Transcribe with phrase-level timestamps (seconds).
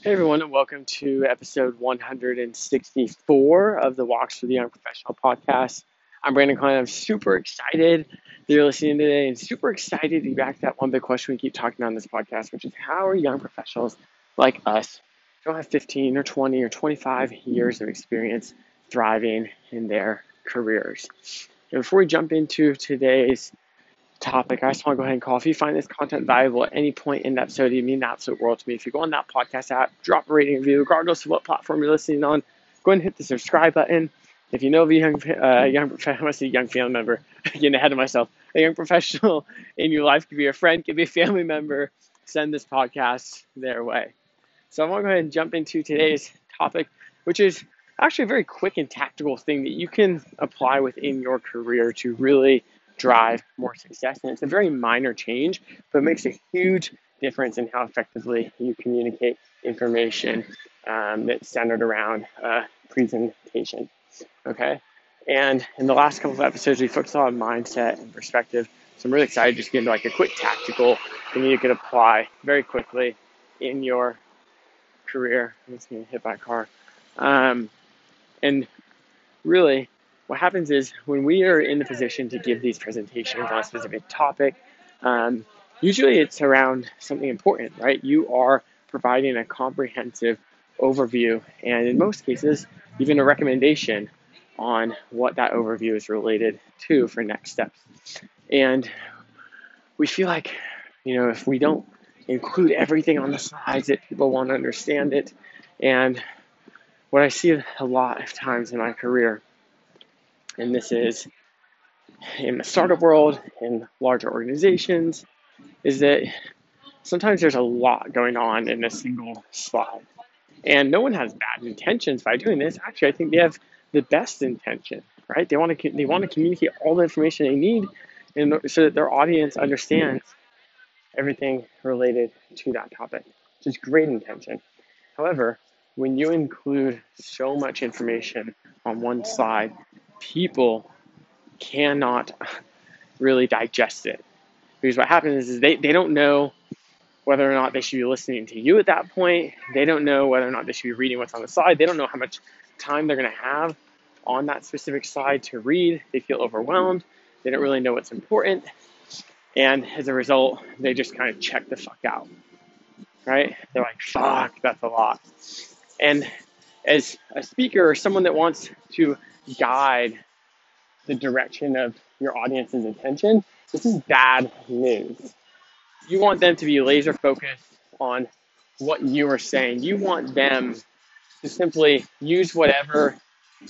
[0.00, 5.82] Hey everyone, and welcome to episode 164 of the Walks for the Young Professional podcast.
[6.22, 6.78] I'm Brandon Klein.
[6.78, 10.80] I'm super excited that you're listening today and super excited to be back to that
[10.80, 13.40] one big question we keep talking about on this podcast, which is how are young
[13.40, 13.96] professionals
[14.36, 15.00] like us
[15.42, 18.54] who don't have 15 or 20 or 25 years of experience
[18.92, 21.08] thriving in their careers?
[21.72, 23.50] And before we jump into today's
[24.20, 25.36] topic, I just want to go ahead and call.
[25.36, 28.08] If you find this content valuable at any point in the episode, you mean the
[28.08, 28.74] absolute world to me.
[28.74, 31.82] If you go on that podcast app, drop a rating review, regardless of what platform
[31.82, 32.42] you're listening on,
[32.82, 34.10] go ahead and hit the subscribe button.
[34.50, 37.92] If you know of a young, uh, young, I say young family member, getting ahead
[37.92, 39.46] of myself, a young professional
[39.76, 41.90] in your life, could be a friend, could be a family member,
[42.24, 44.12] send this podcast their way.
[44.70, 46.88] So I want to go ahead and jump into today's topic,
[47.24, 47.64] which is
[48.00, 52.14] actually a very quick and tactical thing that you can apply within your career to
[52.14, 52.64] really
[52.98, 54.20] drive more success.
[54.22, 55.62] And it's a very minor change,
[55.92, 60.44] but makes a huge difference in how effectively you communicate information
[60.86, 63.88] um, that's centered around a presentation.
[64.46, 64.80] Okay.
[65.26, 68.68] And in the last couple of episodes, we focused on mindset and perspective.
[68.96, 70.96] So I'm really excited to just to get into like a quick tactical
[71.32, 73.14] thing you can apply very quickly
[73.60, 74.18] in your
[75.06, 75.54] career.
[75.66, 76.68] I'm just getting hit by car.
[77.18, 77.68] Um,
[78.42, 78.66] and
[79.44, 79.88] really,
[80.28, 83.64] what happens is when we are in the position to give these presentations on a
[83.64, 84.54] specific topic,
[85.02, 85.44] um,
[85.80, 88.04] usually it's around something important, right?
[88.04, 90.38] You are providing a comprehensive
[90.78, 92.66] overview, and in most cases,
[92.98, 94.10] even a recommendation
[94.58, 97.80] on what that overview is related to for next steps.
[98.52, 98.88] And
[99.96, 100.54] we feel like,
[101.04, 101.86] you know, if we don't
[102.26, 105.32] include everything on the slides, that people won't understand it.
[105.80, 106.22] And
[107.08, 109.40] what I see a lot of times in my career
[110.58, 111.26] and this is
[112.38, 115.24] in the startup world, in larger organizations,
[115.84, 116.22] is that
[117.02, 120.06] sometimes there's a lot going on in a single slide.
[120.64, 122.78] And no one has bad intentions by doing this.
[122.84, 123.58] Actually, I think they have
[123.92, 125.48] the best intention, right?
[125.48, 127.84] They want to they want to communicate all the information they need,
[128.34, 130.24] and so that their audience understands
[131.16, 134.60] everything related to that topic, which is great intention.
[135.16, 135.58] However,
[135.94, 138.54] when you include so much information
[138.84, 139.72] on one slide,
[140.20, 140.90] people
[141.58, 142.32] cannot
[143.18, 144.24] really digest it.
[144.80, 146.52] Because what happens is they, they don't know
[147.24, 149.54] whether or not they should be listening to you at that point.
[149.74, 151.78] They don't know whether or not they should be reading what's on the slide.
[151.78, 152.40] They don't know how much
[152.78, 153.76] time they're going to have
[154.26, 156.02] on that specific slide to read.
[156.12, 157.04] They feel overwhelmed.
[157.42, 158.64] They don't really know what's important.
[159.56, 162.28] And as a result, they just kind of check the fuck out.
[163.26, 163.56] Right?
[163.74, 165.20] They're like, fuck, that's a lot.
[166.00, 166.26] And
[166.84, 169.18] as a speaker or someone that wants to
[169.58, 170.18] guide
[171.06, 175.16] the direction of your audience's attention, this is bad news.
[176.08, 177.64] You want them to be laser focused
[178.00, 178.28] on
[178.78, 179.82] what you are saying.
[179.82, 180.74] You want them
[181.42, 183.16] to simply use whatever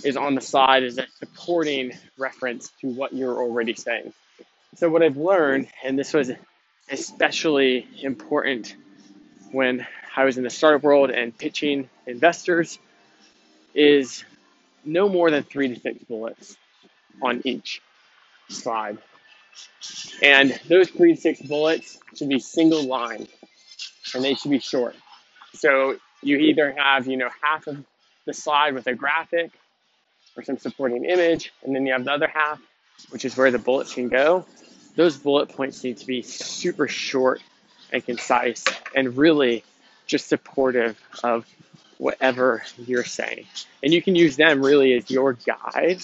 [0.04, 4.12] is on the side as a supporting reference to what you're already saying.
[4.76, 6.30] So, what I've learned, and this was
[6.90, 8.76] especially important
[9.50, 12.78] when I was in the startup world and pitching investors,
[13.74, 14.24] is
[14.88, 16.56] no more than three to six bullets
[17.22, 17.80] on each
[18.48, 18.98] slide.
[20.22, 23.28] And those three to six bullets should be single line
[24.14, 24.96] and they should be short.
[25.54, 27.84] So you either have, you know, half of
[28.24, 29.50] the slide with a graphic
[30.36, 32.60] or some supporting image, and then you have the other half,
[33.10, 34.46] which is where the bullets can go.
[34.94, 37.40] Those bullet points need to be super short
[37.92, 39.64] and concise and really
[40.08, 41.46] just supportive of
[41.98, 43.46] whatever you're saying.
[43.82, 46.02] And you can use them really as your guide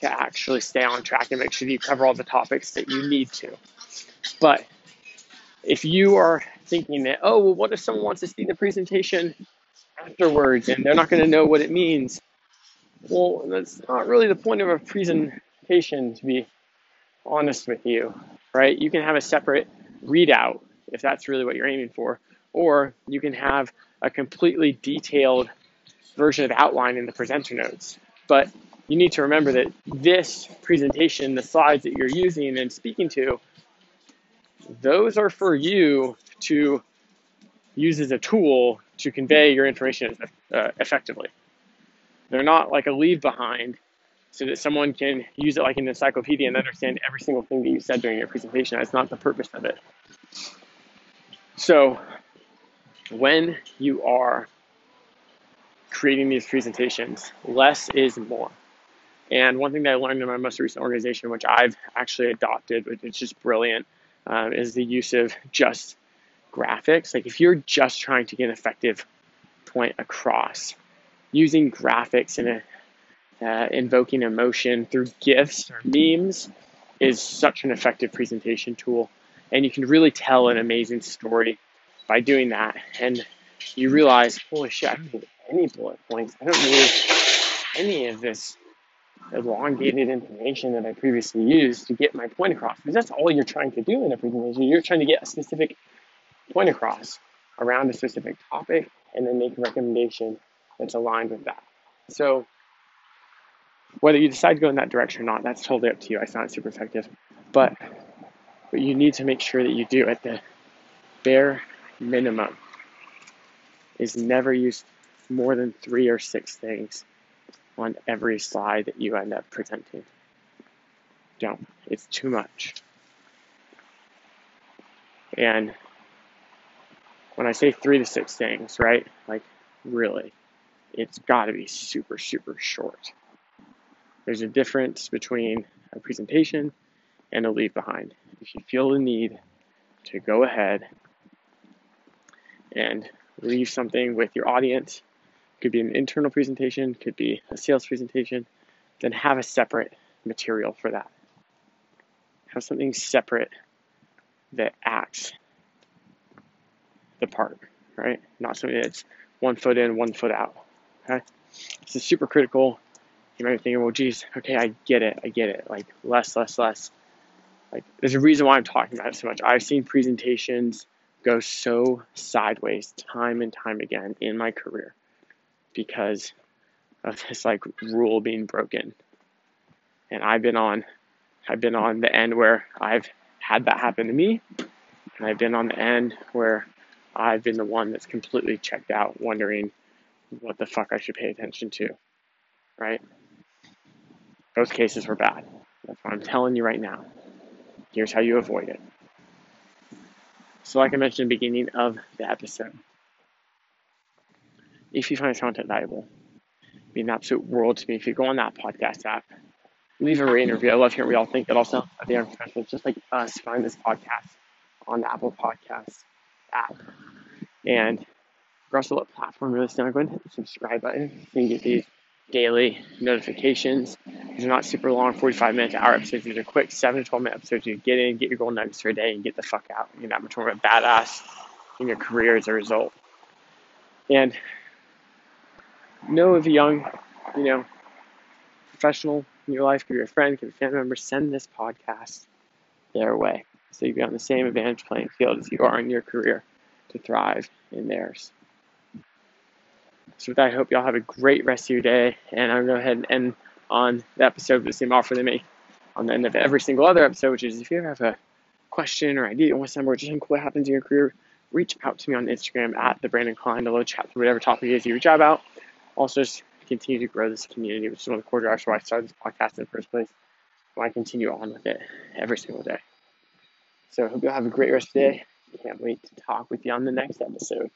[0.00, 3.08] to actually stay on track and make sure you cover all the topics that you
[3.08, 3.56] need to.
[4.40, 4.64] But
[5.64, 9.34] if you are thinking that, oh, well, what if someone wants to see the presentation
[10.00, 12.20] afterwards and they're not going to know what it means?
[13.08, 16.46] Well, that's not really the point of a presentation, to be
[17.24, 18.14] honest with you,
[18.54, 18.76] right?
[18.76, 19.68] You can have a separate
[20.04, 20.60] readout
[20.92, 22.18] if that's really what you're aiming for,
[22.52, 23.72] or you can have
[24.02, 25.48] a completely detailed
[26.16, 27.98] version of outline in the presenter notes.
[28.26, 28.48] But
[28.88, 33.40] you need to remember that this presentation, the slides that you're using and speaking to,
[34.80, 36.82] those are for you to
[37.74, 40.16] use as a tool to convey your information
[40.52, 41.28] uh, effectively.
[42.30, 43.76] They're not like a leave behind
[44.30, 47.68] so that someone can use it like an encyclopedia and understand every single thing that
[47.68, 48.78] you said during your presentation.
[48.78, 49.78] That's not the purpose of it.
[51.56, 51.98] So,
[53.10, 54.48] when you are
[55.90, 58.50] creating these presentations, less is more.
[59.30, 62.86] And one thing that I learned in my most recent organization, which I've actually adopted,
[62.86, 63.86] which is just brilliant,
[64.26, 65.96] um, is the use of just
[66.52, 67.14] graphics.
[67.14, 69.04] Like if you're just trying to get an effective
[69.68, 70.74] point across.
[71.30, 72.62] Using graphics and
[73.40, 76.48] uh, invoking emotion through GIFs or memes
[76.98, 79.10] is such an effective presentation tool.
[79.52, 81.58] And you can really tell an amazing story
[82.08, 82.76] by doing that.
[83.00, 83.24] And
[83.76, 86.34] you realize, holy shit, I don't need any bullet points.
[86.40, 86.90] I don't need
[87.76, 88.56] any of this
[89.32, 92.76] elongated information that I previously used to get my point across.
[92.78, 94.62] Because that's all you're trying to do in a presentation.
[94.64, 95.76] You're trying to get a specific
[96.52, 97.18] point across
[97.60, 100.38] around a specific topic and then make a recommendation
[100.78, 101.62] that's aligned with that.
[102.10, 102.46] So
[104.00, 106.20] whether you decide to go in that direction or not, that's totally up to you.
[106.20, 107.08] I found it super effective.
[107.52, 107.74] But
[108.70, 110.40] but you need to make sure that you do at the
[111.22, 111.62] bare
[112.00, 112.56] minimum
[113.98, 114.84] is never use
[115.28, 117.04] more than three or six things
[117.76, 120.04] on every slide that you end up presenting.
[121.38, 121.66] Don't.
[121.86, 122.74] It's too much.
[125.36, 125.72] And
[127.36, 129.06] when I say three to six things, right?
[129.28, 129.42] Like,
[129.84, 130.32] really,
[130.92, 133.12] it's got to be super, super short.
[134.24, 136.72] There's a difference between a presentation
[137.30, 138.14] and a leave behind.
[138.40, 139.38] If you feel the need
[140.04, 140.86] to go ahead
[142.78, 143.08] and
[143.42, 145.02] leave something with your audience,
[145.60, 148.46] could be an internal presentation, could be a sales presentation,
[149.00, 149.92] then have a separate
[150.24, 151.10] material for that.
[152.48, 153.50] Have something separate
[154.52, 155.32] that acts
[157.20, 157.58] the part,
[157.96, 158.20] right?
[158.38, 159.04] Not something that's
[159.40, 160.56] one foot in, one foot out.
[161.04, 161.22] Okay?
[161.82, 162.78] This is super critical.
[163.38, 165.66] You might be thinking, well, geez, okay, I get it, I get it.
[165.68, 166.90] Like less, less, less.
[167.72, 169.40] Like there's a reason why I'm talking about it so much.
[169.42, 170.86] I've seen presentations
[171.24, 174.94] go so sideways time and time again in my career
[175.74, 176.32] because
[177.04, 178.94] of this like rule being broken.
[180.10, 180.84] And I've been on
[181.48, 185.54] I've been on the end where I've had that happen to me and I've been
[185.54, 186.66] on the end where
[187.14, 189.70] I've been the one that's completely checked out wondering
[190.40, 191.88] what the fuck I should pay attention to.
[192.78, 193.00] Right?
[194.54, 195.44] Both cases were bad.
[195.86, 197.04] That's what I'm telling you right now.
[197.92, 198.80] Here's how you avoid it.
[200.68, 202.78] So, like I mentioned in the beginning of the episode,
[204.92, 206.06] if you find this content valuable,
[206.62, 207.96] it'd be an absolute world to me.
[207.96, 209.24] If you go on that podcast app,
[209.98, 210.68] leave a rating review.
[210.68, 213.38] I love hearing what y'all think, but also at the Young professional, just like us,
[213.38, 214.28] find this podcast
[214.86, 216.00] on the Apple Podcast
[216.52, 216.76] app.
[217.64, 218.04] And
[218.66, 221.26] regardless of what platform you're listening go ahead and hit the subscribe button.
[221.32, 221.84] So you can get these
[222.30, 223.96] daily notifications.
[224.06, 226.24] These are not super long, 45 minute to hour episodes.
[226.24, 227.66] These are quick, 7 to 12 minute episodes.
[227.66, 229.88] You get in, get your goal nuggets for a day, and get the fuck out.
[229.98, 231.22] You're that much more of a badass
[231.80, 232.92] in your career as a result.
[234.10, 234.32] And
[236.08, 236.86] know of a young,
[237.36, 237.64] you know,
[238.70, 241.48] professional in your life, could be a friend, could be a family member, send this
[241.58, 242.24] podcast
[242.94, 243.44] their way.
[243.72, 246.42] So you be on the same advantage playing field as you are in your career
[246.90, 248.32] to thrive in theirs.
[250.18, 252.16] So with that, I hope y'all have a great rest of your day.
[252.32, 253.34] And I'm going to go ahead and end
[253.70, 255.44] on the episode with the same offer they make
[255.96, 258.16] on the end of every single other episode, which is if you ever have a
[258.70, 261.14] question or idea or something or just cool that happens in your career,
[261.52, 264.70] reach out to me on Instagram at the Brandon Klein to chat through whatever topic
[264.70, 265.40] it is you reach out about.
[265.96, 268.76] Also, just continue to grow this community, which is one of the core drivers why
[268.76, 270.08] I started this podcast in the first place.
[270.74, 271.80] Why I continue on with it
[272.16, 272.78] every single day.
[273.90, 275.24] So I hope you'll have a great rest of the day.
[275.62, 277.70] Can't wait to talk with you on the next episode.